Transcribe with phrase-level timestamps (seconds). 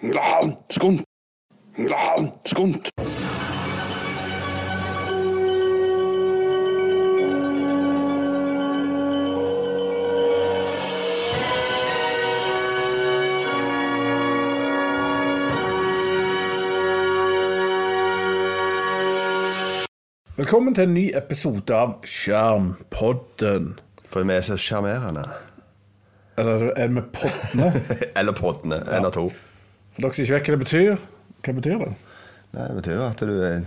[0.00, 1.04] Skunt!
[2.46, 2.90] Skunt!
[20.36, 23.74] Velkommen til en ny episode av Skjermpodden.
[24.08, 25.28] For vi er så sjarmerende.
[26.38, 27.72] Eller er det med poddene?
[28.18, 28.80] Eller poddene.
[28.88, 29.28] En av to.
[30.00, 31.02] For dere som ikke vet hva det betyr,
[31.44, 31.90] hva betyr det?
[32.50, 33.60] Nei, Det betyr jo at du er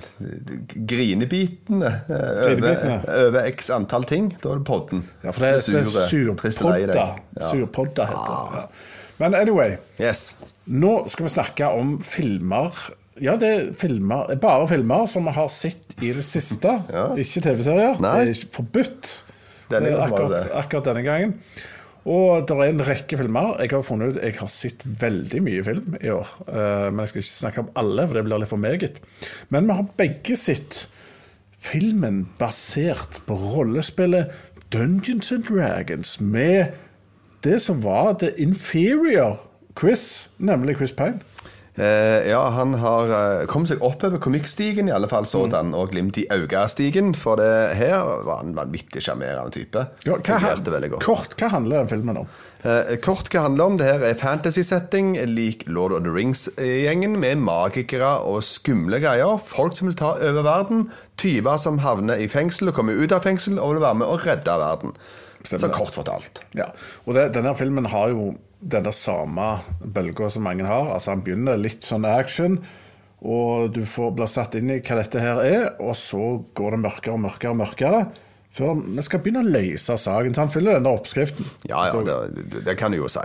[0.91, 4.31] grinebitende eh, over, x antall ting.
[4.43, 5.05] Da er det podden.
[5.23, 7.05] Ja, for det, det er surpodda.
[7.37, 7.47] Ja.
[7.47, 8.59] Surpodda heter det.
[8.59, 8.65] Ja.
[9.21, 10.35] Men anyway, Yes.
[10.67, 12.73] nå skal vi snakke om filmer.
[13.21, 16.73] Ja, det er filmer, er bare filmer som vi har sett i det siste.
[16.93, 17.05] Ja.
[17.15, 17.95] Ikke TV-serier.
[18.01, 19.13] Det er forbudt
[19.71, 21.37] Denne eh, akkurat, akkurat denne gangen.
[22.05, 23.53] Og det er en rekke filmer.
[23.63, 26.27] Jeg har funnet ut Jeg har sett veldig mye film i år.
[26.47, 28.99] eh, Men jeg skal ikke snakke om alle, for det blir litt for meget.
[29.49, 30.87] Men vi har begge sett
[31.63, 34.31] filmen basert på rollespillet
[34.73, 36.73] Dungeons and Dragons med
[37.43, 39.37] det som var The Inferior
[39.79, 41.19] Chris, nemlig Chris Pine.
[41.75, 45.77] Eh, ja, han har eh, kommet seg oppover komikkstigen, i alle fall sådan, Mm.
[45.79, 47.15] og glimt i øyestigen.
[47.17, 49.87] For det her var en vanvittig sjarmerende type.
[50.05, 52.27] Ja, hva, kort, hva handler den filmen om?
[52.63, 57.41] Eh, kort hva handler om, det her er fantasy-setting lik Lord of the Rings-gjengen, med
[57.41, 59.41] magikere og skumle greier.
[59.41, 60.91] Folk som vil ta over verden.
[61.17, 64.21] Tyver som havner i fengsel og kommer ut av fengsel og vil være med å
[64.21, 64.93] redde verden.
[65.43, 66.39] Så kort fortalt.
[66.55, 66.69] Ja,
[67.05, 70.93] og det, denne filmen har jo den der samme bølga som mange har.
[70.95, 72.59] Altså Han begynner litt sånn action,
[73.23, 76.79] og du får bli satt inn i hva dette her er, og så går det
[76.83, 78.05] mørkere og mørkere og mørkere.
[78.53, 80.35] Før vi skal begynne å løse saken.
[80.35, 81.47] Så han fyller den der oppskriften.
[81.65, 83.23] Ja, ja, det, det- kan du jo si.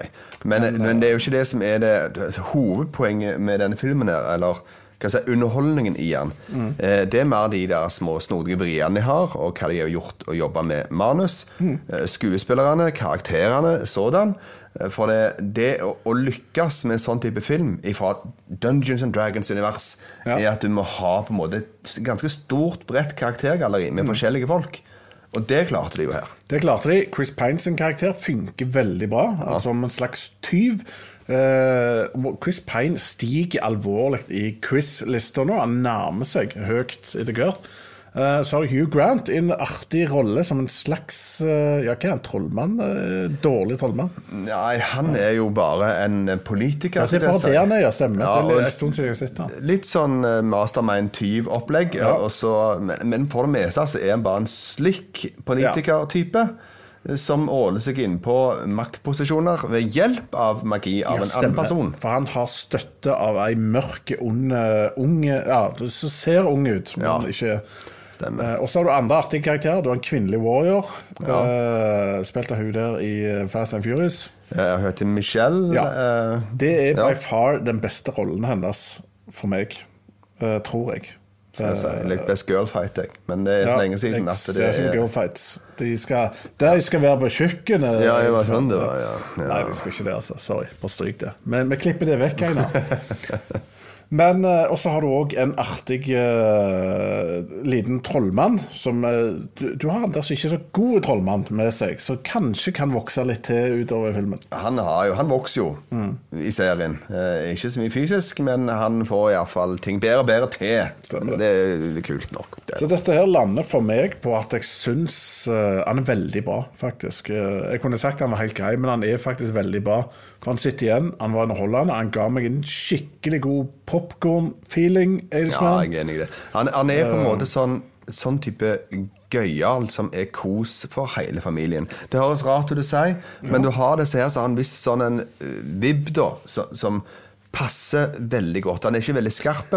[0.49, 4.09] Men, men det er jo ikke det som er det, det hovedpoenget med denne filmen
[4.09, 4.63] her, eller
[4.99, 6.33] hva si, underholdningen i den.
[6.81, 9.93] Eh, Det er mer de der små snodige vriene de har, og hva de har
[9.93, 11.43] gjort å jobbe med manus.
[11.61, 14.33] Eh, Skuespillerne, karakterene, sådan.
[14.81, 18.15] Eh, For det, det å, å lykkes med en sånn type film fra
[18.49, 19.97] Dungeons and Dragons-univers,
[20.27, 20.37] Ja.
[20.39, 24.47] er at du må ha på en måte et ganske stort, bredt karaktergalleri med forskjellige
[24.51, 24.81] folk.
[25.37, 26.25] Og det klarte de jo her.
[26.49, 27.03] Det klarte de.
[27.15, 30.85] Chris Pine sin karakter funker veldig bra, altså som en slags tyv.
[31.29, 32.07] Eh,
[32.43, 35.59] Chris Pine stiger alvorlig i Chris-lista nå.
[35.61, 37.69] Han nærmer seg høyt etter hvert.
[38.17, 42.07] Eh, så har Hugh Grant i en artig rolle som en slags eh, Ja, hva
[42.09, 42.23] er han?
[42.25, 42.79] Trollmann?
[42.81, 44.09] Eh, dårlig trollmann?
[44.47, 47.05] Nei, han er jo bare en politiker.
[47.05, 47.91] Ja, det er bare det han er, ja.
[47.95, 48.25] Stemmer.
[48.25, 49.53] Ja, det er en stund siden jeg har sett han.
[49.69, 50.17] Litt sånn
[50.49, 51.99] mastermind-tyv-opplegg.
[52.01, 52.15] Ja.
[52.81, 56.47] Men, men for det meste så er han bare en slik politikertype.
[57.09, 58.35] eh, Som åler seg inn på
[58.69, 61.93] maktposisjoner ved hjelp av magi av Ja, en annen person.
[62.01, 64.53] For han har støtte av ei mørk, ond
[64.99, 67.21] unge Ja, som ser ung ut, men Ja.
[67.29, 67.61] ikke
[68.19, 68.55] Stemmer.
[68.55, 69.83] Eh, og så har du andre artige karakterer.
[69.83, 70.89] Du har en kvinnelig warrior,
[71.23, 71.39] ja.
[72.27, 74.25] spilt av hun der i eh, Fast and Furious.
[74.51, 75.69] Jeg har hørt til Michelle.
[75.77, 75.85] Ja.
[75.87, 77.09] eh, Det er Ja.
[77.11, 79.77] by far den beste rollen hennes for meg,
[80.41, 81.15] eh, tror jeg.
[81.59, 82.05] jeg.
[82.07, 83.09] Litt Best Girl-fight, jeg.
[83.27, 85.59] Men det er Ja, lenge siden jeg at det som er girlfights.
[85.79, 88.03] De skal, de skal være på kjøkkenet.
[88.05, 89.15] Ja, det var sånn det var, ja.
[89.43, 89.49] ja.
[89.49, 90.39] Nei, de skal ikke det, altså.
[90.39, 90.67] Sorry.
[90.81, 91.33] Bare stryk det.
[91.45, 92.71] Men vi klipper det vekk, Einar.
[94.11, 99.87] Men Og så har du òg en artig uh, liten trollmann som eh, du, du
[99.91, 104.15] har en ikke så god trollmann med seg, som kanskje kan vokse litt til utover
[104.17, 104.41] filmen.
[104.55, 106.17] Han, har jo, han vokser jo Mm.
[106.45, 106.97] i serien.
[107.09, 110.91] Uh, ikke så mye fysisk, men han får iallfall ting bedre og bedre til.
[111.07, 112.59] Stemmer Det er kult nok.
[112.69, 112.79] Det.
[112.81, 115.19] Så dette her lander for meg på at jeg syns
[115.51, 117.31] eh, han er veldig bra, faktisk.
[117.33, 120.03] Eh, jeg kunne sagt han var helt grei, men han er faktisk veldig bra.
[120.43, 125.19] For han sitter igjen, han var underholdende, han ga meg en skikkelig god popkorn-feeling.
[125.33, 126.29] Ja, jeg er enig i det.
[126.55, 127.21] Han, han er på Eh.
[127.23, 127.79] en måte sånn,
[128.09, 128.75] sånn type
[129.31, 131.89] gøyal som er kos for hele familien.
[132.11, 134.81] Det høres rart ut å si, men du har disse her, så har han visst
[134.87, 137.03] sånn en uh, vibb, da, som
[137.53, 138.85] passer veldig godt.
[138.89, 139.75] Han er ikke veldig skarp.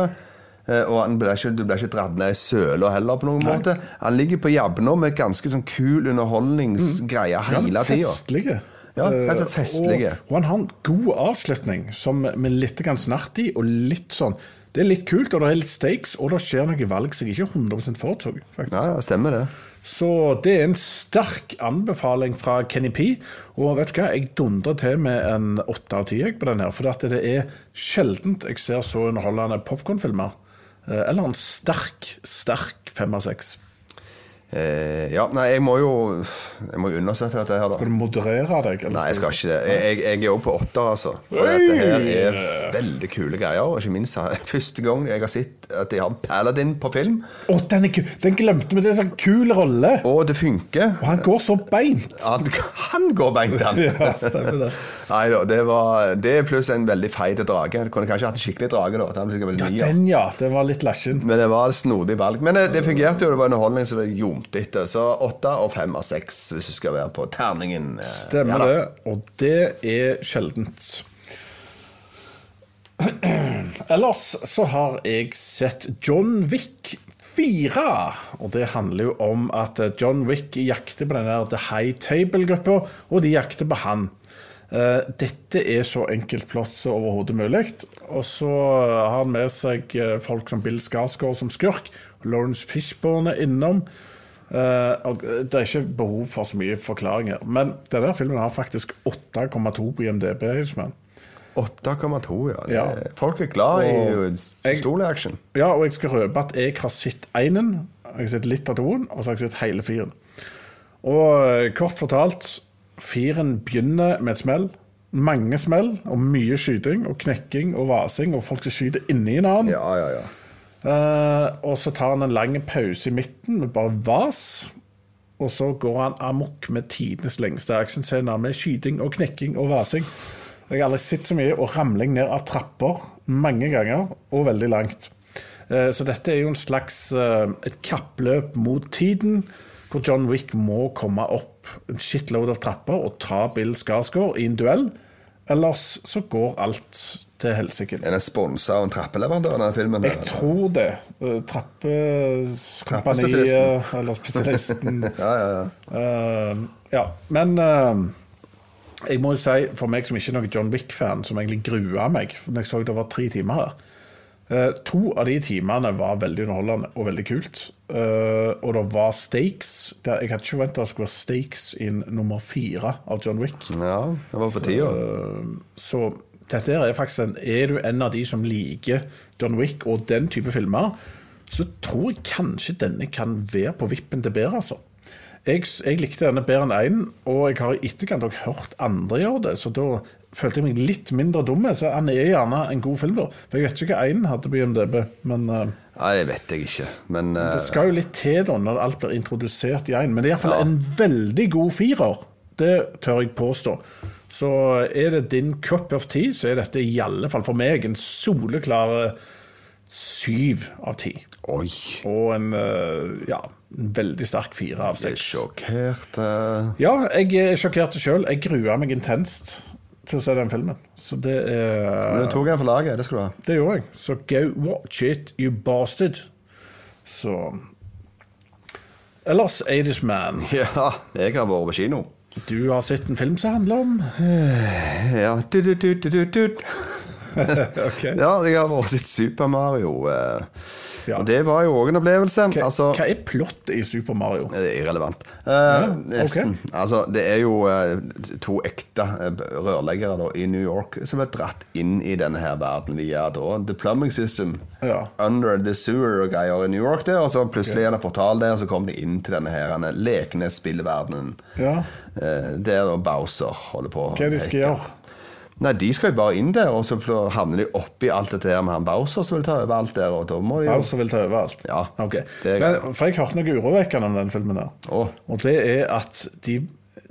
[0.67, 3.43] eh, Og han ble ikke, du blir ikke dratt ned i søla heller, på noen
[3.43, 3.75] måte.
[4.01, 7.65] Han ligger på jabbene med ganske sånn kul underholdningsgreie Mm.
[7.65, 8.61] Hele tida.
[8.97, 10.15] Ja, rett og slett Eh, festlige.
[10.17, 14.35] Og, og han har en god avslutning, som med litt snert i, og litt sånn
[14.71, 17.27] Det er litt kult, og det er litt stakes, og det skjer noen valg som
[17.27, 18.37] jeg ikke er 100 foretok.
[18.55, 18.71] faktisk.
[18.77, 19.41] Ja, ja, stemmer det.
[19.83, 20.07] Så
[20.45, 23.07] det er en sterk anbefaling fra Kenny P.
[23.57, 26.71] Og vet du hva, jeg dundrer til med en åtte av ti på den her.
[26.71, 30.37] For det er sjeldent jeg ser så underholdende popkornfilmer.
[30.87, 33.57] Eh, Eller en sterk, sterk fem av seks.
[34.51, 35.91] Eh, ja, nei, jeg må jo
[36.65, 37.77] Jeg må jo undersøke dette her, da.
[37.79, 38.83] Skal du moderere deg?
[38.91, 39.59] Nei, jeg skal ikke det.
[39.69, 41.13] Jeg, jeg, jeg er jo på åtter, altså.
[41.29, 42.39] For dette her er
[42.75, 43.63] veldig kule greier.
[43.63, 44.19] Og ikke minst
[44.51, 47.19] første gang jeg har sett at de har Paladin på film,
[47.51, 48.81] Å, den, er den glemte vi!
[48.83, 49.93] Det er en sånn kul rolle.
[50.07, 50.95] og det funker.
[51.01, 52.15] Og han går så beint.
[52.25, 52.47] Han,
[52.91, 53.81] han går beint, han.
[53.91, 54.71] Ja, stemmer det.
[55.11, 57.83] Nei da, det var Det pluss en veldig feit drage.
[57.87, 59.09] Du kunne kanskje hatt en skikkelig drage, da.
[59.17, 60.23] Den Ja, den, ja.
[60.37, 61.21] Det var litt lasjen.
[61.25, 62.41] Men det var et snodig valg.
[62.45, 64.87] Men det, det fungerte jo, det var underholdning så det ljomte etter.
[64.89, 67.93] Så åtte og fem av seks, hvis du skal være på terningen.
[68.05, 68.83] Stemmer ja det.
[69.11, 70.91] Og det er sjeldent.
[73.93, 76.95] Ellers så har jeg sett John Wick
[77.31, 77.83] 4.
[78.39, 82.81] Og det handler jo om at John Wick jakter på den der The High Table-gruppa,
[83.09, 84.09] og de jakter på han.
[84.71, 87.65] Eh, Dette er så enkelt plott som overhodet mulig.
[88.07, 91.91] Og så har han med seg eh, folk som Bill Skarsgård som skurk.
[92.23, 93.83] Lawrence Fishburne er innom.
[94.51, 97.43] Eh, og det er ikke behov for så mye forklaringer.
[97.43, 100.47] Men denne filmen har faktisk 8,2 på IMDb.
[100.61, 100.95] Hilsmann.
[101.59, 102.61] 8,2, ja.
[102.71, 102.85] Ja.
[103.19, 104.39] Folk er glad Og
[104.71, 105.37] i stoleaction.
[105.55, 108.79] Ja, og jeg skal røpe at jeg har sett einen, jeg har sett litt av
[108.79, 110.13] toen, og så har jeg sett hele firen.
[111.03, 112.61] Og eh, kort fortalt,
[113.01, 114.69] firen begynner med et smell.
[115.11, 119.49] Mange smell, og mye skyting og knekking og vasing, og folk som skyter inni en
[119.49, 119.73] annen.
[119.73, 120.27] Ja, ja, ja.
[120.81, 124.71] Uh, og så tar han en lang pause i midten med bare vas.
[125.41, 130.05] Og så går han amok med tidenes lengste actionscener med skyting og knekking og vasing.
[130.71, 132.95] Jeg har aldri sett så mye og ramling ned av trapper
[133.31, 135.09] mange ganger, og veldig langt.
[135.69, 139.43] Eh, Så dette er jo en slags eh, et kappløp mot tiden,
[139.91, 144.45] hvor John Wick må komme opp en shitload av trapper og ta Bill Skarsgård i
[144.47, 144.87] en duell.
[145.51, 146.95] Ellers så går alt
[147.41, 147.97] til helsike.
[147.99, 150.03] Er den sponsa av en trappeleverandør, denne filmen?
[150.07, 150.87] Jeg tror det.
[151.19, 153.35] Eh, Trappekompaniet
[153.99, 155.03] eller spesialisten.
[155.19, 155.63] Ja, ja, ja.
[155.91, 156.55] Uh,
[156.93, 157.03] ja.
[157.29, 157.95] Men eh,
[159.07, 162.07] jeg må jo si, for meg som ikke er noen John Wick-fan, som egentlig grua
[162.11, 163.75] meg når jeg så det var tre timer her
[164.51, 167.61] eh, To av de timene var veldig underholdende og veldig kult.
[167.91, 169.71] Eh, og det var stakes.
[170.05, 173.69] Jeg hadde ikke forventa det skulle være stakes i nummer fire av John Wick.
[173.71, 174.91] ja, det var på tida.
[175.79, 176.11] Så
[176.51, 179.07] dette er faktisk en, Er du en av de som liker
[179.41, 180.95] John Wick og den type filmer,
[181.51, 184.77] så tror jeg kanskje denne kan være på vippen til bedre, altså.
[185.47, 189.21] Jeg, jeg likte denne bedre enn én, og jeg har i etterkant også hørt andre
[189.23, 189.85] gjøre det, så da
[190.37, 191.65] følte jeg meg litt mindre dum.
[191.73, 193.27] Så han er gjerne en god film, da.
[193.49, 194.97] For jeg vet ikke hva én hadde på IMDb,
[195.27, 195.63] men uh,
[195.97, 196.87] Nei, det vet jeg ikke.
[197.17, 200.13] Men uh, det skal jo litt til da når alt blir introdusert i én.
[200.13, 202.23] Men det er iallfall en veldig god firer.
[202.61, 203.75] Det tør jeg påstå.
[204.31, 204.51] Så
[204.87, 207.97] er det din cup of tea, så er dette i alle fall for meg en
[207.99, 209.25] soleklar eh,
[209.91, 211.11] syv av ti.
[211.51, 211.67] Oi.
[212.07, 213.41] Og en uh, ja,
[213.71, 215.21] veldig sterk fire av seks.
[215.33, 216.17] sjokkert.
[216.19, 216.71] eh.
[216.83, 218.25] Ja, jeg er sjokkert sjøl.
[218.29, 219.61] Jeg grua meg intenst
[220.05, 220.75] til å se den filmen.
[220.97, 223.29] Så det er Men du tok en for laget, det skal du ha.
[223.47, 223.83] Det gjorde jeg.
[223.93, 226.19] Så go watch it, you bastard.
[227.05, 227.35] Så
[229.25, 230.41] Ellers, Adish Man.
[230.51, 230.65] Ja,
[231.15, 232.03] jeg har vært på kino.
[232.47, 233.97] Du har sett en film som handler om
[235.19, 236.61] Ja, du, du, du, du, du, du.
[237.87, 238.13] okay.
[238.15, 239.91] ja jeg har vært sett Super Mario.
[240.11, 240.45] eh,
[241.07, 241.17] Ja.
[241.19, 242.47] Og det var jo òg en opplevelse.
[242.53, 244.47] Hva, Altså hva er plottet i Super Mario?
[244.51, 245.23] Det er irrelevant.
[245.45, 246.57] Eh, nesten.
[246.73, 247.97] Altså, det er jo eh,
[248.43, 252.55] to ekte eh, rørleggere da, i New York som ble dratt inn i denne her
[252.61, 255.07] verden via da, the plumbing system Ja.
[255.19, 257.03] under the sewer og greier i New York.
[257.05, 259.33] der, Og så plutselig er det en portal der, og så kom de inn til
[259.35, 261.35] denne her lekne spillverdenen.
[261.57, 261.83] Ja.
[262.15, 264.07] Eh, der da Bowser holder på.
[264.17, 264.89] Hva er det de skal gjøre?
[265.61, 266.97] Nei, De skal jo bare inn der, og så
[267.35, 270.09] havner de oppi alt dette her med han Bowser som vil ta over alt der.
[270.09, 270.73] og da må de jo...
[270.79, 271.65] Bowser vil ta over alt?
[271.69, 272.17] Ja, Ok.
[272.45, 274.57] Men, for jeg hørte noe urovekkende om den filmen.
[274.57, 275.11] der Oh.
[275.29, 276.57] Og det er at de,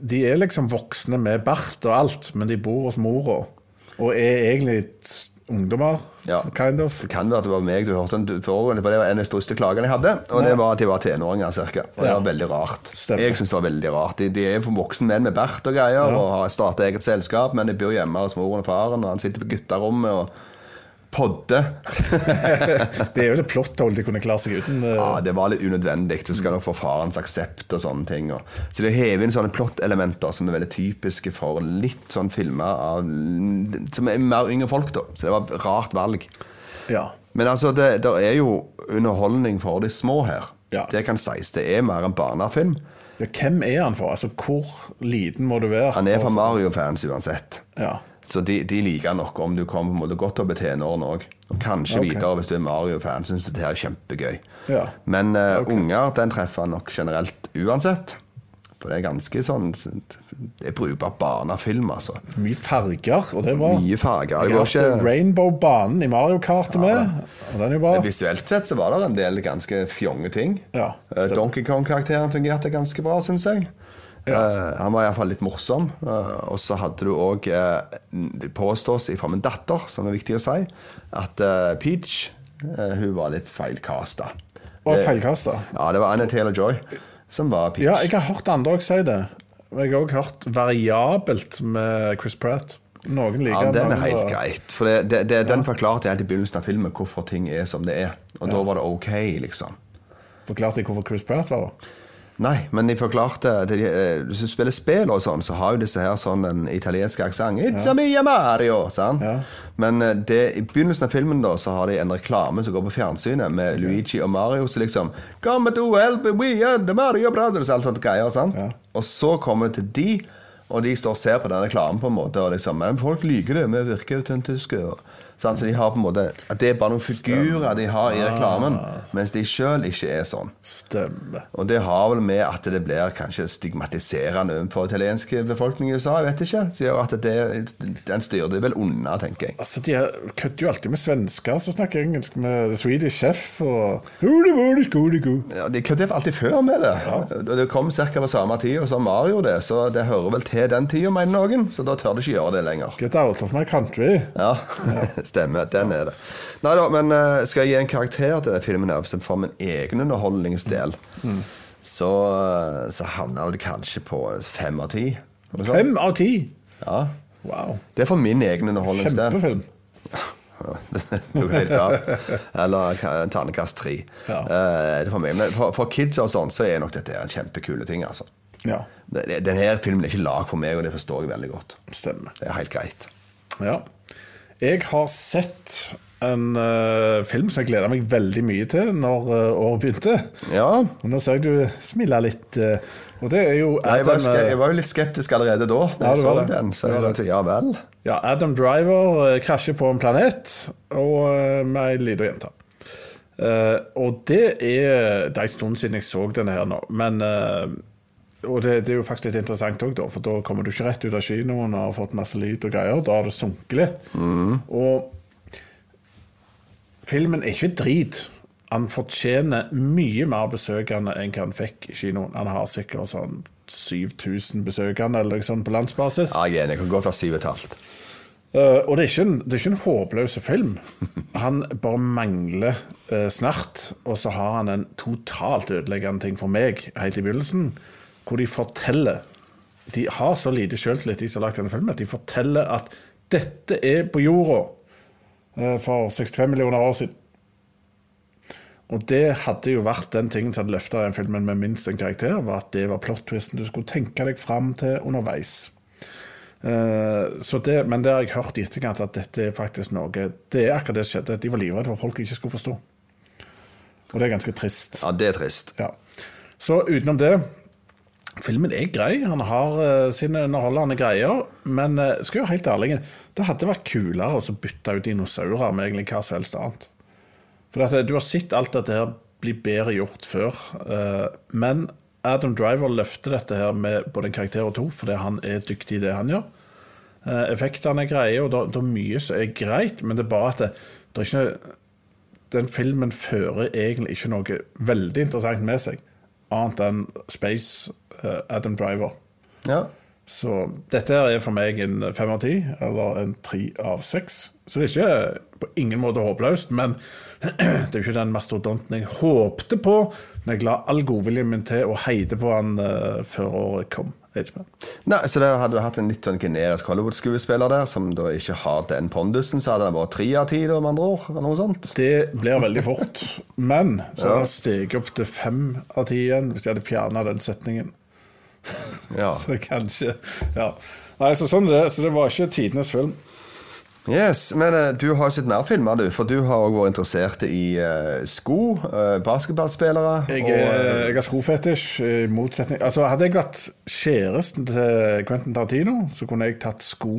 [0.03, 3.45] de er liksom voksne med bart og alt, men de bor hos mora
[4.01, 4.79] og er egentlig
[5.51, 6.41] ungdommer, Ja.
[6.55, 7.01] kind of.
[7.03, 9.19] Det kan være at det var meg du hørte den foregående for Det var en
[9.19, 10.13] av de største klagene jeg hadde.
[10.31, 11.85] Og det var at de var tenåringer, cirka.
[11.97, 12.91] Og det var veldig rart.
[12.95, 13.23] Stemmer.
[13.25, 14.17] Jeg syns det var veldig rart.
[14.19, 17.67] De, de er voksne menn med bart og greier og har starta eget selskap, men
[17.67, 20.31] de bor hjemme hos moren og faren, og han sitter på gutterommet og
[21.11, 21.65] podder.
[23.15, 24.83] Det er jo det plot-hole de kunne klare seg uten.
[24.87, 26.21] eh, Ja, det var litt unødvendig.
[26.27, 28.31] Du skal nok få farens aksept og sånne ting.
[28.71, 33.03] Så det hever inn sånne plot-elementer som er veldig typiske for litt sånn filmer av,
[33.95, 35.03] som er mer yngre folk, da.
[35.15, 36.29] Så det var et rart valg.
[36.91, 37.09] Ja.
[37.35, 38.55] Men altså, det, det er jo
[38.91, 40.49] underholdning for de små her.
[40.73, 40.87] Ja.
[40.91, 41.51] Det kan sies.
[41.53, 42.77] Det er mer en barnefilm.
[43.19, 43.27] ja.
[43.27, 44.11] Hvem er han for?
[44.11, 44.65] Altså, Hvor
[45.01, 45.91] liten må du være?
[45.93, 47.61] Han er for- Mario-fans uansett.
[47.79, 47.99] Ja.
[48.25, 51.07] Så de, de liker nok om du kommer på en måte godt opp i tenårene
[51.07, 51.25] òg.
[51.51, 52.11] Og kanskje okay.
[52.13, 53.25] videre hvis du er Mario-fan.
[53.27, 54.37] Syns det her er kjempegøy.
[54.71, 54.85] Ja.
[55.05, 58.15] Men eh, unger den treffer han nok generelt uansett.
[58.81, 62.15] For det er ganske sånn Det er brukbar barnefilm, altså.
[62.41, 63.73] Mye farger, og det er bra.
[63.77, 64.49] Mye farger.
[64.49, 67.19] Jeg ikke Rainbow-banen i Mario Kart med,
[67.53, 67.93] og den er bra.
[68.05, 70.57] Visuelt sett så var det en del ganske fjonge ting.
[70.77, 71.29] Ja, Eh.
[71.35, 73.67] Donkey Kong-karakteren fungerte ganske bra, syns jeg.
[74.25, 74.35] Eh,
[74.79, 75.91] han var iallfall litt morsom.
[76.05, 77.49] Uh, og så hadde du òg
[78.13, 80.65] Det påstås fra min datter, som er viktig å si,
[81.13, 81.43] at
[81.81, 84.27] Peach hun var litt feilkasta.
[84.85, 85.55] Og feilkasta.
[85.75, 86.77] Ja, det var Anna Taylor-Joy
[87.31, 87.87] som var Peach.
[87.87, 89.21] Ja, jeg har hørt andre òg si det.
[89.71, 92.79] Jeg har òg hørt variabelt med Chris Pratt.
[93.09, 94.67] Noen liker Ja, den er helt greit.
[94.69, 97.87] For det, det, det, Den forklarte helt i begynnelsen av filmen hvorfor ting er som
[97.87, 98.19] det er.
[98.41, 99.09] Og da var det ok,
[99.47, 99.79] liksom.
[100.51, 101.91] Forklarte jeg hvorfor Chris Pratt var der?
[102.41, 105.83] Nei, men de forklarte at eh, Hvis du spiller spill og sånn, så har jo
[105.83, 107.61] disse her sånn en italiensk aksent.
[107.61, 108.87] It's a mia Mario!
[108.93, 109.21] Sant?
[109.25, 109.35] Ja.
[109.81, 112.87] Men eh, det, i begynnelsen av filmen da, så har de en reklame som går
[112.89, 114.69] på fjernsynet med Luigi og Mario.
[114.73, 115.13] Så liksom
[115.45, 117.69] Come to help, we are the Mario Brothers!
[117.69, 118.33] Alt sånt greier.
[118.33, 118.57] Sant?
[118.57, 118.71] Ja.
[118.97, 120.11] Og så kommer vi til de,
[120.71, 122.41] og de står og ser på den reklamen på en måte.
[122.41, 124.81] Og liksom, men folk liker det, vi virker autentiske.
[124.81, 125.05] Og?
[125.41, 126.27] Så de har på en måte
[126.61, 128.75] Det er bare noen figurer de har i reklamen,
[129.17, 130.51] mens de sjøl ikke er sånn.
[130.63, 131.47] Stemmer.
[131.57, 136.19] Og det har vel med at det blir kanskje stigmatiserende overfor italiensk befolkning i USA.
[136.21, 136.65] Jeg vet ikke.
[136.77, 137.73] Så at det,
[138.09, 139.57] den styrer det vel unna, tenker jeg.
[139.59, 144.05] Altså, De er- kødder jo alltid med svensker som snakker engelsk, med Swedish Chef og.
[145.57, 146.95] Ja, de kødder alltid før med det.
[147.07, 147.55] Ja.
[147.57, 148.05] Det kom ca.
[148.21, 151.71] på samme tid som Mario, det, så det hører vel til den tida, mener noen.
[151.73, 152.95] Så da tør de ikke gjøre det lenger.
[153.01, 154.21] Get out of my country.
[154.37, 154.55] Ja,
[155.31, 155.69] stemmer.
[155.73, 156.15] Den er det.
[156.65, 159.55] Nei da, men uh, skal jeg gi en karakter til den filmen her, for min
[159.63, 160.93] egen underholdningsdel,
[161.81, 165.07] så, eh, så havner jeg vel kanskje på fem av ti.
[165.65, 166.33] Fem av ti!
[166.85, 167.07] Ja.
[167.49, 167.79] Wow.
[167.97, 169.33] Det er for min egen underholdningsdel.
[169.33, 169.65] Kjempefilm.
[170.61, 171.95] Er.
[172.53, 173.95] Eller ka- ternekast tre.
[174.29, 174.41] Ja.
[174.45, 175.33] Uh, det for, meg.
[175.39, 178.05] Men for, for kids og sånn, så er nok dette en kjempekule ting.
[178.05, 178.27] altså.
[178.69, 181.79] Ja, Denne filmen er ikke lag for meg, og det forstår jeg veldig godt.
[181.97, 182.35] stemmer.
[182.37, 183.09] Det er helt greit.
[183.65, 183.79] Ja.
[184.61, 185.75] Jeg har sett
[186.21, 190.17] en uh, film som jeg gleda meg veldig mye til når uh, året begynte.
[190.53, 192.59] Ja, Og nå ser jeg du smiler litt.
[192.61, 192.77] Uh,
[193.25, 195.81] og det er jo jeg var, Adam, eh, jeg var jo litt skeptisk allerede da.
[195.97, 196.45] Ja, jeg så det.
[196.53, 197.73] den, så jeg var var til, ja vel.
[198.09, 200.53] ja, Adam Driver krasjer på en planet
[200.93, 202.53] og med ei lita jente.
[203.97, 207.21] Og det er Det er en stund siden jeg så denne her nå, men
[208.49, 211.05] og det, det er jo faktisk litt interessant òg, for da kommer du ikke rett
[211.05, 213.03] ut av kinoen og har fått masse lyd og greier.
[213.05, 214.13] Da har det sunket litt.
[214.17, 215.11] Og
[217.11, 218.23] filmen er ikke drit.
[218.71, 222.37] Han fortjener mye mer besøkende enn hva han fikk i kinoen.
[222.39, 226.35] Han har sikkert sånn 7000 besøkende eller sånt på landsbasis.
[226.37, 226.79] Ja, jeg er enig.
[226.81, 227.77] Kan godt et halvt.
[228.51, 230.73] Eh, og det er, ikke en, det er en håpløs film.
[231.45, 232.79] Han bare mangler
[233.13, 233.93] uh, snart.
[234.05, 237.71] og så har han en totalt ødeleggende ting for meg helt i begynnelsen,
[238.31, 239.25] hvor de forteller
[239.91, 242.93] De har så lite sjøltillit, de som har lagd denne filmen, at de forteller at
[243.33, 244.61] dette er på jorda
[245.59, 247.17] eh, for 65 millioner år siden.
[248.95, 251.99] Og det hadde jo vært den tingen som hadde løfta den filmen med minst en
[251.99, 255.73] karakter, var at det var plot-twisten du skulle tenke deg fram til underveis.
[256.61, 260.67] Så det, men det har jeg hørt i etterkant at dette er faktisk noe Det
[260.67, 261.39] er akkurat det som skjedde.
[261.41, 262.75] De var livredde for at folk ikke skulle forstå.
[264.11, 265.01] Og det er ganske trist.
[265.01, 265.73] Ja, det er trist.
[265.79, 265.89] Ja.
[266.61, 267.33] Så utenom det
[268.39, 269.25] Filmen er grei.
[269.27, 271.43] Han har uh, sine underholdende greier.
[271.65, 273.01] Men uh, skal jo helt ærlig,
[273.37, 276.87] det hadde vært kulere å bytte ut dinosaurer med egentlig hva som helst annet.
[277.75, 280.63] For at, eh, du har sett alt dette her bli bedre gjort før.
[280.85, 281.89] Uh, men
[282.27, 285.99] Adam Driver løfter dette her med både en karakter og to, fordi han er dyktig
[285.99, 286.47] i det han gjør.
[287.27, 290.55] Uh, effektene er greie, og det er mye som er greit, men det er bare
[290.55, 290.73] at det,
[291.15, 291.77] det er ikke
[292.53, 296.01] den filmen fører egentlig ikke noe veldig interessant med seg,
[296.55, 298.00] annet enn Space, eh,
[298.49, 299.17] Adam Driver.
[299.69, 299.85] Ja.
[300.31, 304.45] Så dette her er for meg en fem av ti, eller en tre av seks.
[304.71, 306.95] Så det er ikke på ingen måte håpløst, men
[307.41, 309.97] det er jo ikke den mastodonten jeg håpte på,
[310.45, 314.15] men jeg la all godviljen min til å heide på han uh, før året kom.
[314.31, 318.55] Nei, så der hadde du hatt en litt sånn generisk Hollywood-skuespiller der, som da ikke
[318.63, 321.25] har den pondusen, så hadde han vært tre av ti, om med andre ord?
[321.33, 321.91] Eller noe sånt?
[321.99, 323.25] Det blir veldig fort,
[323.59, 325.65] men så har det steget opp til fem
[325.99, 327.91] av ti igjen hvis jeg hadde fjerna den setningen.
[329.17, 329.31] Ja.
[329.43, 330.15] Så kanskje
[330.57, 330.75] Ja.
[331.21, 331.93] Nei, så sånn er det.
[331.93, 333.11] Så det var ikke tidenes film.
[334.09, 336.07] Yes, Men uh, du har jo sett mer filmer, du.
[336.11, 341.19] For du har òg vært interessert i uh, sko, uh, basketballspillere Jeg, og er- jeg
[341.19, 343.61] har skofetisj, i motsetning Altså, hadde jeg vært
[343.93, 347.19] kjæresten til Quentin Tarantino, så kunne jeg tatt sko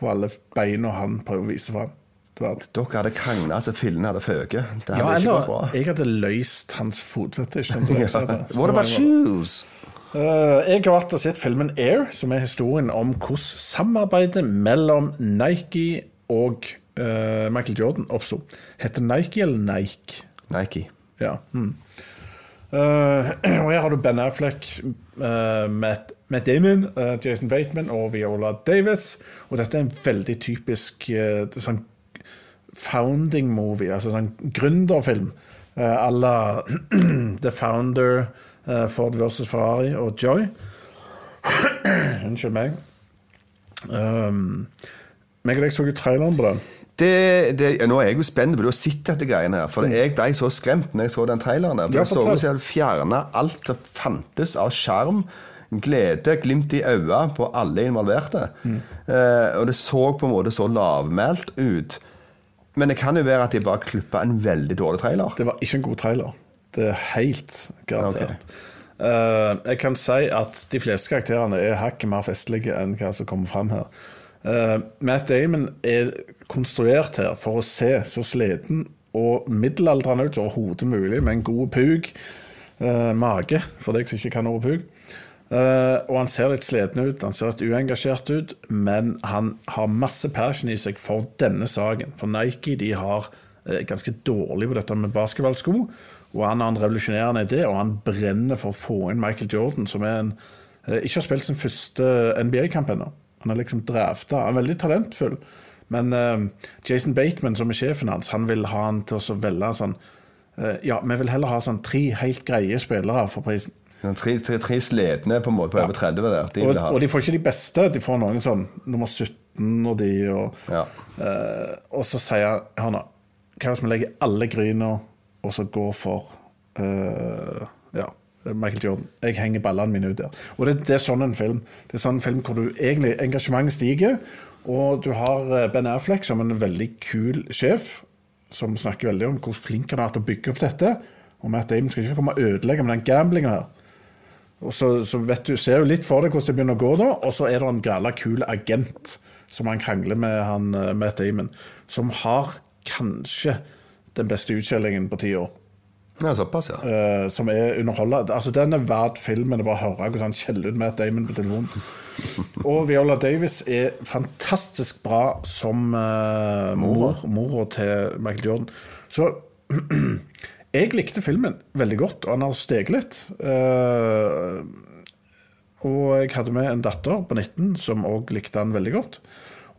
[0.00, 1.92] på alle beina han prøver å vise fram.
[2.34, 2.56] Dere
[2.96, 4.72] hadde krangla så fillene hadde føket.
[4.88, 5.60] Det hadde Ja, ikke gått bra.
[5.76, 7.76] jeg hadde løst hans fotfetisj.
[8.00, 8.08] Ja.
[8.56, 9.60] What about shoes?
[10.14, 15.10] Eh, jeg har vært og sett filmen Air, som er historien om hvordan samarbeidet mellom
[15.18, 16.68] Nike og
[17.00, 18.38] uh, Michael Jordan oppsto.
[18.80, 20.22] Heter Nike eller Nike?
[20.54, 20.84] Nike.
[21.20, 21.34] Ja.
[21.52, 21.74] Mm.
[22.70, 24.68] Uh, og her har du Ben Affleck,
[25.18, 29.18] uh, Matt, Matt Damon, uh, Jason Bateman og Viola Davis.
[29.50, 31.10] Og dette er en veldig typisk
[31.58, 31.82] sånn
[32.74, 35.32] founding movie, altså sånn gründerfilm.
[35.74, 36.62] Uh, à la
[37.42, 38.28] The Founder,
[38.88, 40.46] Ford versus Ferrari og Joy.
[42.26, 42.78] Unnskyld meg.
[43.90, 44.66] Um,
[45.44, 46.62] meg og deg så jo traileren på den.
[46.94, 49.72] Det, det, nå er jeg jo spent på det Å sitte etter greiene her.
[49.72, 51.80] For jeg ble så skremt når jeg så den traileren.
[51.80, 51.90] der.
[51.90, 55.24] for Ja, for så ut som jeg fjerna alt som fantes av sjarm.
[55.74, 58.46] Glede, glimt i øya på alle involverte.
[58.62, 58.78] Mm.
[59.10, 61.98] Eh, og det så på en måte så lavmælt ut.
[62.78, 65.34] Men det kan jo være at de bare klippa en veldig dårlig trailer.
[65.38, 66.38] Det var ikke en god trailer.
[66.74, 67.56] Det er helt
[67.90, 68.46] garantert.
[68.98, 73.28] Eh, jeg kan si at de fleste karakterene er hakket mer festlige enn hva som
[73.30, 73.88] kommer fram her.
[74.44, 76.10] Uh, Matt Damon er
[76.52, 78.82] konstruert her for å se så sliten
[79.16, 82.10] og middelaldrende ut som overhodet mulig, med en god pug,
[82.82, 84.80] Uh, mage, for deg som ikke kan noe pug.
[85.52, 89.90] Eh, og han ser litt sliten ut, han ser litt uengasjert ut, men han har
[89.92, 92.14] masse passion i seg for denne saken.
[92.18, 93.28] For Nike de har
[93.68, 95.76] eh, ganske dårlig på dette med basketballsko,
[96.34, 99.86] og han har en revolusjonerende idé, og han brenner for å få inn Michael Jordan,
[99.86, 100.32] som er en,
[100.88, 103.12] eh, ikke har spilt sin første NBA-kamp ennå.
[103.44, 105.38] Han er liksom drafta, han er veldig talentfull.
[105.92, 106.48] Men uh,
[106.88, 109.92] Jason Bateman, som er sjefen hans, han vil ha han til å velge sånn
[110.56, 113.74] uh, Ja, vi vil heller ha sånn tre helt greie spillere for prisen.
[114.04, 114.78] Tre, tre, tre
[115.40, 116.48] på en måte på over 30 der.
[116.52, 119.96] De Og, og de får ikke de beste, de får noen sånn nummer 17 og
[120.00, 120.84] de og, Ja.
[121.20, 123.02] uh, og så sier han Hør nå,
[123.60, 124.90] hva hvis vi legger alle gryna
[125.44, 126.30] og så går for
[126.80, 128.08] uh, ja,
[128.52, 129.06] Michael Jordan.
[129.22, 130.32] Jeg henger ballene mine ut der.
[130.56, 131.62] Og det, det er sånn en film.
[131.90, 134.18] Det er sånn en film hvor du egentlig engasjementet stiger,
[134.64, 137.98] og du har eh, Ben Affleck som en veldig kul sjef,
[138.54, 140.92] som snakker veldig om hvor flink han er til å bygge opp dette.
[141.44, 143.66] Og Matt Damon skal ikke komme og ødelegge med den gamblinga her.
[144.64, 147.10] Og så, så du, ser du litt for deg hvordan det begynner å gå, da,
[147.26, 149.18] og så er det en græla kul agent
[149.52, 151.52] som han krangler med han eh, Matt Damon,
[151.90, 152.56] som har
[152.88, 153.58] kanskje
[154.18, 155.50] den beste utskjellingen på ti år.
[156.22, 156.78] ja, såpass, ja.
[156.78, 158.34] Uh, som er underholdende.
[158.34, 159.60] Altså, den er verdt filmen.
[159.60, 161.70] å bare høre hvordan han skjeller ut Matt Damon på telefonen.
[162.70, 168.70] Og Viola Davis er fantastisk bra som uh, mor, mora til Michael Jordan.
[169.10, 169.32] Så
[170.76, 173.20] jeg likte filmen veldig godt, og han har steget litt.
[173.42, 174.62] Uh,
[175.84, 179.18] og jeg hadde med en datter på 19 som òg likte han veldig godt.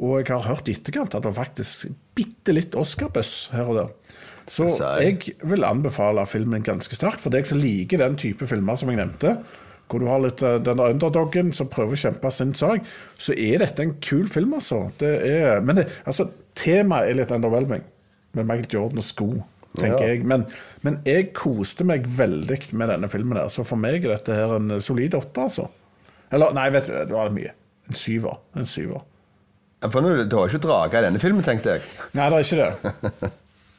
[0.04, 1.86] Og jeg har hørt i etterkant at det faktisk
[2.18, 3.94] bitte litt Oscar-buss her og der.
[4.52, 4.68] Så
[5.02, 7.22] jeg vil anbefale filmen ganske sterkt.
[7.24, 9.38] For deg som liker den type filmer som jeg nevnte,
[9.90, 12.86] hvor du har litt eh, den der underdoggen som prøver å kjempe sin sak,
[13.22, 14.84] så er dette en kul film, altså.
[15.00, 16.28] Det er, men det, altså,
[16.58, 17.84] temaet er litt underwhelming,
[18.36, 19.28] med Michael Jordan og sko,
[19.78, 20.12] tenker Ja.
[20.12, 20.26] jeg.
[20.28, 20.46] Men,
[20.84, 24.58] men jeg koste meg veldig med denne filmen, der, så for meg er dette her
[24.58, 25.70] en solid åtte, altså.
[26.34, 27.54] Eller nei, vet du, det var mye.
[27.88, 28.42] En syver.
[28.58, 29.06] En syver.
[29.94, 31.86] For nå, Du har ikke drager i denne filmen, tenkte jeg.
[32.18, 33.32] Nei, det er ikke det.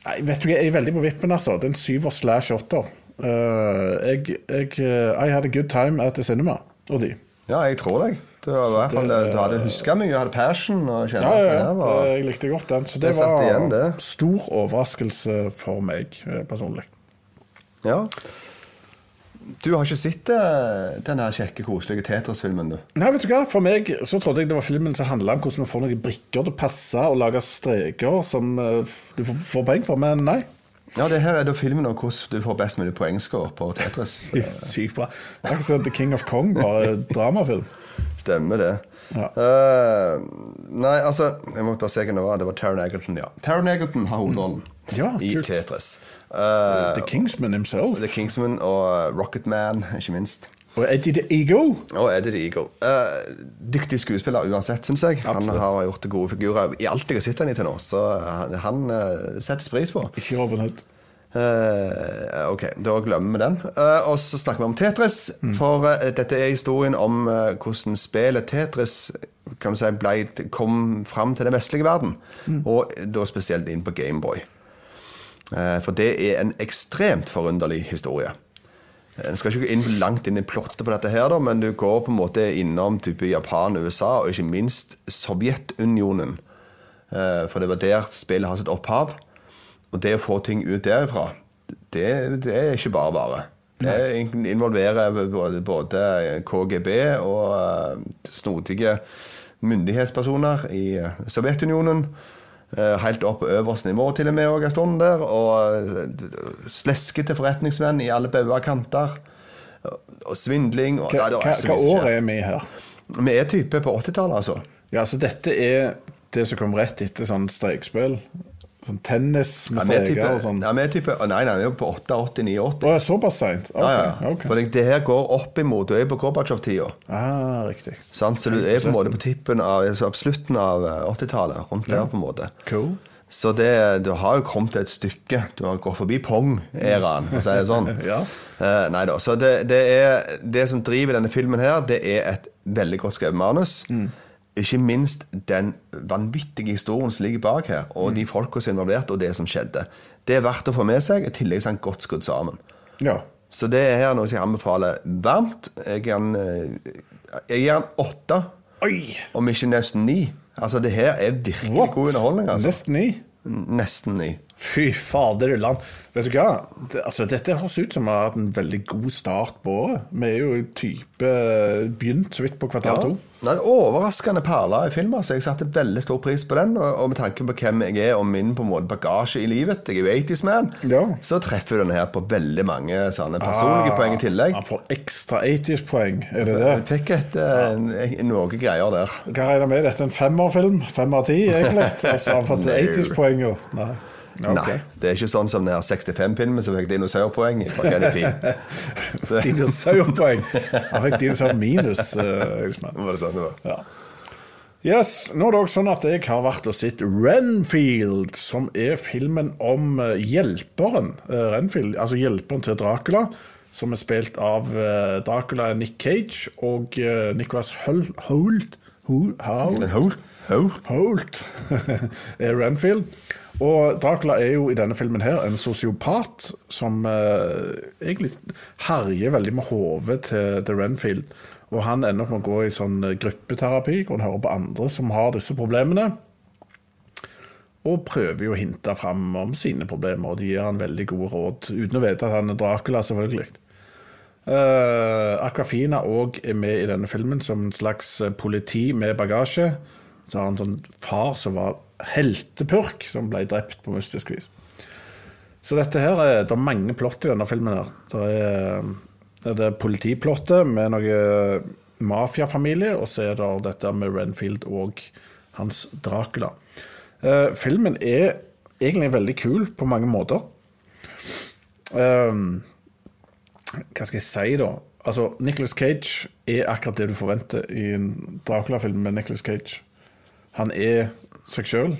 [0.06, 1.56] Nei, vet du, Jeg er veldig på vippen, altså.
[1.58, 2.86] Det er en syver slash åtter.
[3.16, 4.72] Uh, jeg, jeg
[5.16, 6.58] I had a good time at the cinema.
[6.90, 7.14] Og de.
[7.48, 8.18] Ja, jeg tror deg.
[8.46, 10.84] Du, var i hvert fall, du hadde huska mye, hadde passion.
[10.86, 12.04] og Ja, ja, ja, det var...
[12.06, 12.84] Jeg likte godt den.
[12.86, 13.86] Så det, Det var igjen, det.
[13.98, 16.84] stor overraskelse for meg eh, personlig.
[17.82, 18.04] Ja.
[19.62, 22.78] Du har ikke sett eh, den kjekke, koselige Tetris-filmen, du?
[22.98, 23.44] Nei, vet du hva?
[23.46, 26.02] For meg så trodde jeg det var filmen som handla om hvordan vi får noen
[26.02, 30.40] brikker til å passe og lage streker som eh, du får, poeng for, men nei.
[30.96, 34.16] Ja, det her er da filmen om hvordan du får best mulig poengscore på Tetris.
[34.74, 35.11] Sykt bra.
[35.46, 37.66] Ikke sånn The King of Kong, bare dramafilm.
[38.18, 38.74] Stemmer det.
[39.14, 39.28] Ja.
[39.38, 40.24] Eh,
[40.74, 42.40] nei, altså Jeg må bare se hva det var.
[42.40, 43.28] Det var Taron Egerton, ja.
[43.44, 44.64] Taron Egerton har hovedrollen
[44.96, 45.34] Ja, i.
[45.42, 46.00] Tetris.
[46.30, 47.98] Uh, The Kingsman himself.
[48.02, 50.50] The Kingsman og Rocketman, ikke minst.
[50.76, 51.74] Og Eddie the Eagle.
[51.94, 52.66] Og Eddie the Eagle.
[52.84, 55.22] Uh, dyktig skuespiller uansett, syns jeg.
[55.24, 58.02] Han har gjort gode figurer i alt jeg har sett han i til nå, så
[58.20, 60.04] han, han eh, settes pris på.
[60.18, 60.82] Ikke Robin Hood.
[61.34, 63.56] Eh, ok, da glemmer vi den.
[63.76, 65.18] Uh, og så snakker vi om Tetris.
[65.58, 69.10] For uh, dette er historien om hvordan spillet Tetris
[69.62, 72.16] kan du si, ble, kom fram til den vestlige verden.
[72.64, 74.42] Og da spesielt inn på Gameboy.
[75.52, 78.32] Uh, for det er en ekstremt forunderlig historie.
[79.16, 81.70] Jeg skal ikke gå inn langt inn i plottet på dette, her da, men du
[81.72, 86.34] går på en måte innom type Japan, USA og ikke minst Sovjetunionen.
[87.08, 89.14] For det var der spillet har sitt opphav.
[89.96, 91.30] Og det å få ting ut derifra,
[91.94, 92.09] det,
[92.44, 93.42] det er ikke bare bare.
[93.80, 93.94] Det
[94.48, 96.02] involverer både, både
[96.48, 96.88] KGB
[97.20, 98.94] og eh, snodige
[99.66, 102.06] myndighetspersoner i eh, Sovjetunionen.
[102.76, 105.20] Eh, Helt opp på øverste nivå til og med òg en stund der.
[105.24, 106.09] Og
[106.72, 109.16] sleskete forretningsmenn i alle bauger kanter.
[109.87, 110.98] Og- svindling.
[111.00, 112.64] Og, Hva, Nei, hva, år er vi her?
[113.20, 114.56] Vi er type på 80-tallet, altså.
[114.90, 115.92] Ja, så dette er
[116.35, 118.16] det som kom rett etter sånn strekspill.
[118.86, 120.60] Sånn tennis med Ja, er streker og sånn.
[120.62, 122.58] ja, vi er type Nei, nei, vi er på 88, 89.
[122.60, 123.70] Å, ja, såpass seint?
[123.72, 124.30] Okay, Ja, ja.
[124.30, 124.46] Okay.
[124.46, 126.92] For det, det her går opp imot Du er på Gorbatsjov-tida.
[127.08, 127.96] Ah, riktig.
[127.98, 131.66] Sånn, Så du er på en måte på tippen av slutten av eh, 80-tallet.
[131.72, 132.50] Rundt der, på en måte.
[132.68, 132.94] Cool.
[133.28, 135.40] Så det, du har jo kommet et stykke.
[135.58, 137.90] Du har gått forbi Pong-æraen, for å si det sånn.
[138.06, 138.20] Ja.
[138.56, 139.18] Uh, nei da.
[139.20, 143.18] Så det, det, er, det som driver denne filmen her, det er et veldig godt
[143.18, 143.80] skrevet manus.
[143.90, 144.06] Mm.
[144.56, 148.14] Ikke minst den vanvittige historien som ligger bak her, og Mm.
[148.14, 149.84] de folka som er involvert, og det som skjedde.
[150.28, 152.56] Det er verdt å få med seg, i tillegg er den godt skrudd sammen.
[153.02, 153.18] Ja.
[153.50, 155.68] Så det er her noe jeg anbefaler varmt.
[155.86, 156.92] Jeg gir den, eh,
[157.48, 158.44] jeg gir den åtte,
[159.34, 160.32] om ikke nesten ni.
[160.58, 161.90] Altså, det her er virkelig What?
[161.92, 162.48] god underholdning.
[162.48, 162.66] Altså.
[162.68, 163.22] Nesten ni?
[163.44, 164.38] Nesten ni.
[164.76, 165.80] Fy fader land.
[166.16, 166.50] Vet du hva?
[166.92, 170.10] Det, altså, dette høres ut som vi har hatt en veldig god start på året.
[170.12, 173.10] Vi er jo i type eh, begynt så vidt på kvartal to.
[173.44, 176.72] er en overraskende perler i filmen, så jeg satte veldig stor pris på den.
[176.80, 179.88] Og med tanke på hvem jeg er og min på en måte bagasje i livet,
[179.88, 181.04] jeg er jo 80's man, ja.
[181.20, 184.56] så treffer den her på veldig mange sånne personlige ah, poeng i tillegg.
[184.56, 186.74] Han får ekstra 80's-poeng, er det det?
[186.74, 188.26] Jeg fikk et, eh, ja.
[188.28, 189.16] noe greier der.
[189.28, 189.84] Hva regner med?
[189.88, 190.82] Dette er en femmerfilm?
[190.96, 191.88] Fem av ti, egentlig?
[192.12, 193.56] Og så har han fått 80's-poenga.
[194.40, 194.77] Okay.
[194.77, 194.81] Nei.
[195.01, 198.25] Det er ikke sånn som den 65-filmen som fikk dinosaurpoeng fra Kenny
[199.46, 200.42] dinosaurpoeng?
[200.90, 203.57] Han fikk dinosaur minus, uh, eh, Var det sånn det var?
[203.64, 203.79] Ja.
[204.87, 209.01] Yes, nå er det også sånn at Jeg har vært og sett Renfield, som er
[209.01, 213.27] filmen om eh, hjelperen eh, Renfield, altså hjelperen til Dracula,
[213.77, 214.70] som er spilt av
[215.27, 216.96] Dracula Nick Cage og
[217.37, 219.88] Nicholas Holt Holt.
[219.92, 220.18] Holt.
[220.90, 221.42] Holt
[222.40, 223.06] Renfield.
[223.64, 228.34] Og Dracula er jo i denne filmen her en sosiopat som eh, egentlig
[228.84, 231.24] herjer veldig med hodet til, til Renfield.
[231.72, 234.52] Og han ender opp med å gå i sånn eh, gruppeterapi, hvor han hører på
[234.52, 236.10] andre som har disse problemene.
[237.86, 241.32] Og prøver jo å hinte fram om sine problemer, og de gir han veldig gode
[241.32, 241.70] råd.
[241.72, 243.48] Uten å vite at han er Dracula, selvfølgelig.
[244.46, 249.72] Uh, Aquafina òg er med i denne filmen som en slags eh, politi med bagasje.
[250.30, 251.80] Så har han sånn far som var
[252.14, 254.46] heltepurk, som ble drept på mystisk vis.
[255.66, 257.80] Så dette her er, det er mange plott i denne filmen.
[257.80, 257.90] her.
[258.12, 258.87] Det er,
[259.48, 261.18] det er politiplottet med noe
[262.06, 265.02] mafiafamilie, og så er det dette med Renfield og
[265.59, 266.52] hans Dracula.
[267.24, 268.44] Uh, filmen er
[268.78, 270.44] egentlig veldig kul på mange måter.
[271.94, 272.62] Um,
[273.96, 274.72] hva skal jeg si, da?
[275.06, 279.82] Altså, Nicholas Cage er akkurat det du forventer i en Dracula-film med Nicholas Cage.
[280.58, 281.12] Han er
[281.50, 281.96] seg sjøl.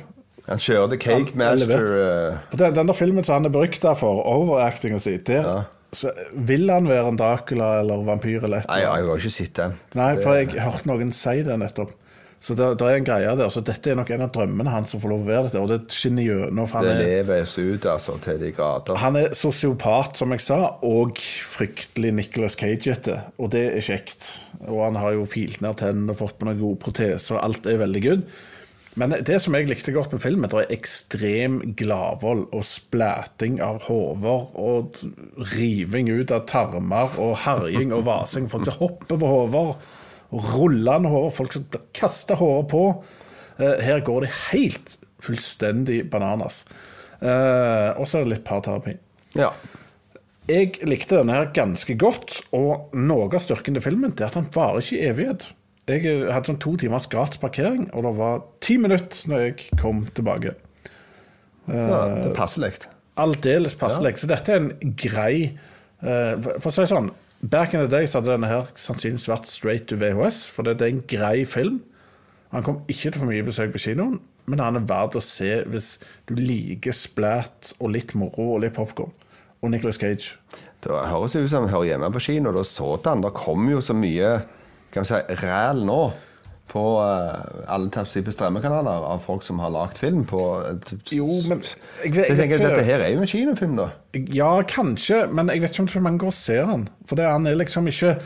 [0.47, 3.55] Han The Cake Han er Master eh, For den, den der filmen som han er
[3.55, 8.69] berykta for, overactinga si, der så vil han være en Dracula eller vampyr eller et
[8.69, 9.77] Nei, jeg har ikke sett den.
[9.97, 11.95] Nei, for jeg hørte noen si det nettopp.
[12.41, 13.49] Så det, det er en greie der.
[13.51, 15.71] Så dette er nok en av drømmene hans som får lov å være dette, og
[15.73, 16.69] det skinner gjennom.
[16.69, 19.01] Det er, leves ut altså, til de grader.
[19.03, 23.19] han er sosiopat, som jeg sa, og fryktelig Nicholas Cage-ete.
[23.41, 24.29] Og det er kjekt.
[24.67, 27.41] Og han har jo filt ned tennene og fått på noen gode proteser.
[27.41, 28.29] Alt er veldig good.
[28.97, 33.83] Men det som jeg likte godt med filmen, det er ekstrem gladvold og splæting av
[33.91, 34.97] hoder og
[35.53, 38.49] riving ut av tarmer og herjing og vasing.
[38.49, 39.75] Folk som hopper på hoder,
[40.33, 42.83] rullende hår, folk som kaster håret på.
[43.59, 46.65] Eh, Her går det helt fullstendig bananas.
[47.21, 48.97] Eh, og så er det litt parterapi.
[49.39, 49.53] Ja.
[50.47, 54.37] Jeg likte denne her ganske godt, og noe av styrken til filmen det er at
[54.39, 55.49] den varer ikke i evighet.
[55.87, 59.81] Jeg eh, hadde sånn to timers gratis parkering, og det var ti minutter når jeg
[59.81, 60.55] kom tilbake.
[61.67, 62.73] Så det er passelig?
[63.19, 64.13] Aldeles passelig.
[64.21, 67.09] Så dette er en grei eh, For for å si det sånn,
[67.43, 70.81] back in the day så hadde denne her sannsynligvis vært straight to VHS, for det,
[70.81, 71.83] er en grei film.
[72.55, 75.61] Han kom ikke til for mye besøk på kinoen, men han er verdt å se
[75.67, 75.97] hvis
[76.29, 79.13] du liker splat og litt moro og litt popkorn.
[79.65, 80.37] Og Nicholas Cage.
[80.85, 82.53] Det høres ut som han hører hjemme på kino.
[82.55, 83.25] Da så han.
[83.25, 84.37] Det kommer jo så mye
[84.93, 86.01] kan vi si, ræl nå
[86.71, 91.63] på eh, alle typer strømmekanaler av folk som har lagd film på eh, Jo, men
[91.63, 93.91] jeg, Så jeg tenker at dette her er jo en kinofilm, da.
[94.35, 96.89] Ja, kanskje, men jeg vet ikke om så mange går og ser den.
[97.07, 98.17] For det, han er liksom ikke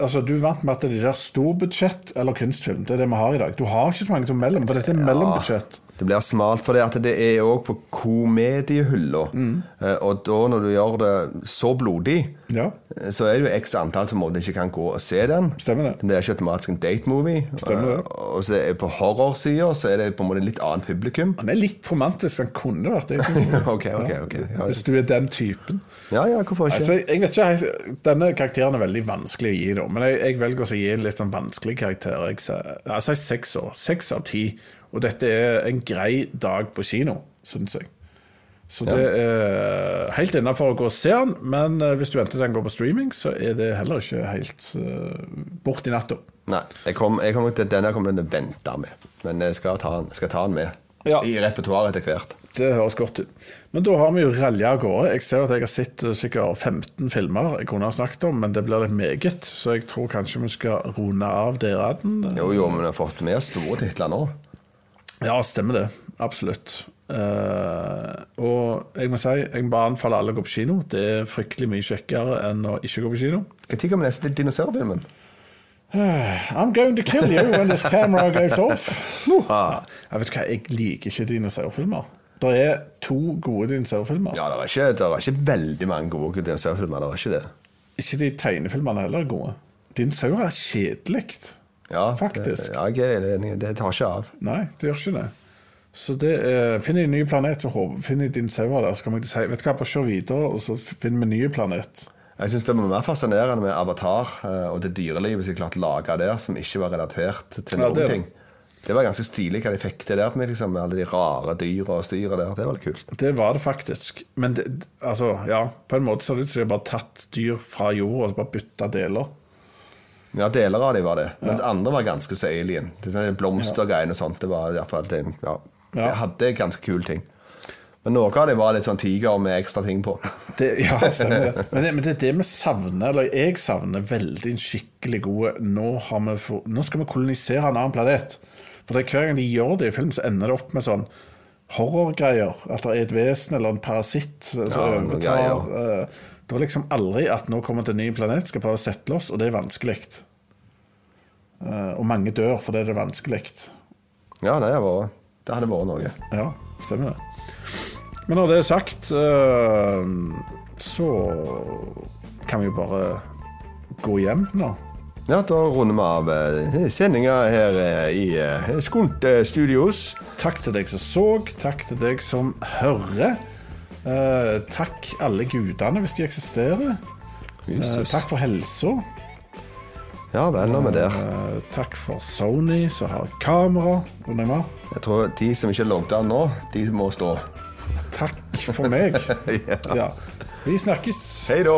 [0.00, 2.86] Altså, Du er vant med at det er storbudsjett eller kunstfilm.
[2.88, 3.50] Det er det vi har i dag.
[3.58, 5.76] Du har ikke så mange som mellom, for dette er mellombudsjett.
[6.00, 9.26] Det blir smalt For det, at det er òg på komediehylla.
[9.36, 9.62] Mm.
[9.80, 13.56] Eh, Og da når du gjør det så blodig, Ja, eh, så er det jo
[13.60, 15.52] x antall som ikke kan gå og se den.
[15.58, 15.92] stemmer det.
[16.00, 17.44] Det blir ikke automatisk en date-movie.
[17.56, 17.98] Stemmer det.
[18.00, 20.86] Eh, Og så er det på horrorsida så er det på en måte litt annet
[20.86, 21.34] publikum.
[21.38, 22.38] Han er litt romantisk.
[22.38, 23.20] Han kunne vært det.
[23.74, 24.44] okay, okay, okay.
[24.56, 25.80] Ja, Hvis du er den typen.
[26.10, 26.80] ja, ja hvorfor ikke?
[26.80, 30.40] Altså, jeg, vet ikke, Denne karakteren er veldig vanskelig å gi, da, men jeg, jeg
[30.40, 32.16] velger å gi en litt sånn vanskelig karakter.
[32.30, 33.70] Jeg sier jeg sier seks år.
[33.76, 34.44] Seks av ti.
[34.90, 37.88] Og dette er en grei dag på kino, syns jeg.
[38.70, 42.36] Så det er helt innafor å gå og se den, men eh, hvis du venter
[42.36, 45.16] til den går på streaming, så er det heller ikke helt uh,
[45.66, 46.20] bort i natta.
[46.50, 49.08] Nei, jeg kom, jeg kom til denne kommer jeg til å vente med.
[49.26, 51.18] Men jeg skal ta den, skal ta den med Ja.
[51.26, 52.36] i repertoaret etter hvert.
[52.54, 53.48] Det høres godt ut.
[53.74, 55.14] Men da har vi jo ralja av gårde.
[55.14, 58.38] Jeg ser at jeg har sett eh, sikkert 15 filmer jeg kunne ha snakket om,
[58.42, 62.22] men det blir litt meget, så jeg tror kanskje vi skal runde av deraden.
[62.38, 64.22] Jo, jo, men vi har fått med store titler nå.
[65.24, 65.86] Ja, stemmer det.
[66.20, 66.74] Absolutt.
[67.10, 70.78] Uh, og jeg må si, jeg må bare anbefale alle å gå på kino.
[70.90, 73.42] Det er fryktelig mye kjekkere enn å ikke gå på kino.
[73.70, 75.02] Når kommer neste dinosaurfilmen?
[75.92, 78.86] I'm going to kill you when this camera goes off.
[79.26, 82.12] Jeg vet hva, jeg liker ikke dinosaurfilmer.
[82.40, 84.36] Det er to gode dinosaurfilmer.
[84.38, 87.02] Ja, det er ikke, det er ikke veldig mange gode dinosaurfilmer.
[87.02, 87.42] Det er ikke det.
[88.00, 89.56] Ikke de tegnefilmene heller er gode.
[89.98, 91.26] Dinosaurer er kjedelig.
[91.90, 92.70] Ja, Faktisk.
[92.70, 93.56] Det, ja, jeg er enig.
[93.60, 94.30] Det tar ikke av.
[94.46, 95.26] Nei, det gjør ikke det.
[95.90, 99.18] Så det er, Finner jeg en ny planet, så finner din dinosaurer der, så kan
[99.18, 101.40] jeg til si vet du hva, bare kjør videre, og så finner vi en ny
[101.50, 102.04] planet.
[102.40, 105.80] Jeg syns det var mer fascinerende med Avatar eh, og det dyrelivet som de klarte
[105.80, 108.28] å lage der, som ikke var relatert til Ja, noen det er ting.
[108.80, 111.98] Det var ganske stilig hva de fikk til der, med liksom, alle de rare dyra
[111.98, 112.54] og styret der.
[112.56, 113.12] Det var litt kult.
[113.20, 114.22] Det var det faktisk.
[114.40, 114.64] Men det,
[115.04, 117.90] altså, ja, på en måte ser det ut som de har bare tatt dyr fra
[117.92, 119.34] jorda og så bare bytta deler.
[120.38, 121.28] Ja, deler av dem var det.
[121.42, 122.92] Mens andre var ganske så alien.
[123.02, 124.38] Var Blomstergreiene og sånt.
[124.40, 125.56] Det var i hvert fall det, ja,
[125.90, 126.04] Ja.
[126.06, 127.22] det hadde ganske kule ting.
[128.04, 130.14] Men noe av det var litt sånn tiger med ekstra ting på.
[130.60, 131.64] Det, ja, stemmer det.
[131.72, 131.90] Men, det.
[131.96, 135.90] men det er det vi savner, eller jeg savner veldig en skikkelig gode nå,
[136.40, 138.38] for, nå skal vi kolonisere en annen planet.
[138.84, 140.84] For det er hver gang de gjør det i film, så ender det opp med
[140.84, 141.04] sånn
[141.76, 142.56] horrorgreier.
[142.72, 146.08] At det er et vesen eller en parasitt som Ja, overtar.
[146.50, 149.14] Det er liksom aldri at nå kommer til en ny planet, skal prøve å sette
[149.14, 150.00] oss, og det er vanskelig.
[151.62, 153.42] Eh, Og mange dør fordi det er vanskelig.
[154.42, 155.10] Ja, det, var,
[155.46, 156.10] det hadde vært noe.
[156.34, 156.48] Ja,
[156.82, 157.46] stemmer det.
[158.26, 160.10] Men når det er sagt, eh,
[160.80, 161.08] så
[162.50, 163.02] kan vi jo bare
[164.02, 164.72] gå hjem nå.
[165.30, 167.78] Ja, da runder vi av eh, sendinga her
[168.10, 168.26] i
[168.82, 170.16] Skunt Studios.
[170.42, 171.26] Takk til deg som så,
[171.62, 173.38] takk til deg som hører.
[174.06, 176.94] Eh, takk alle gudene, hvis de eksisterer.
[177.68, 178.10] Jesus.
[178.10, 178.94] takk for helsa.
[180.32, 181.16] Ja vel, nå er vi der.
[181.18, 183.98] Uh, takk for Sony, som har kamera.
[184.94, 187.34] Jeg tror de som ikke logget av nå, de må stå.
[188.14, 189.18] Takk for meg.
[189.98, 190.08] ja.
[190.64, 191.20] Vi snakkes.
[191.50, 191.76] Hei da.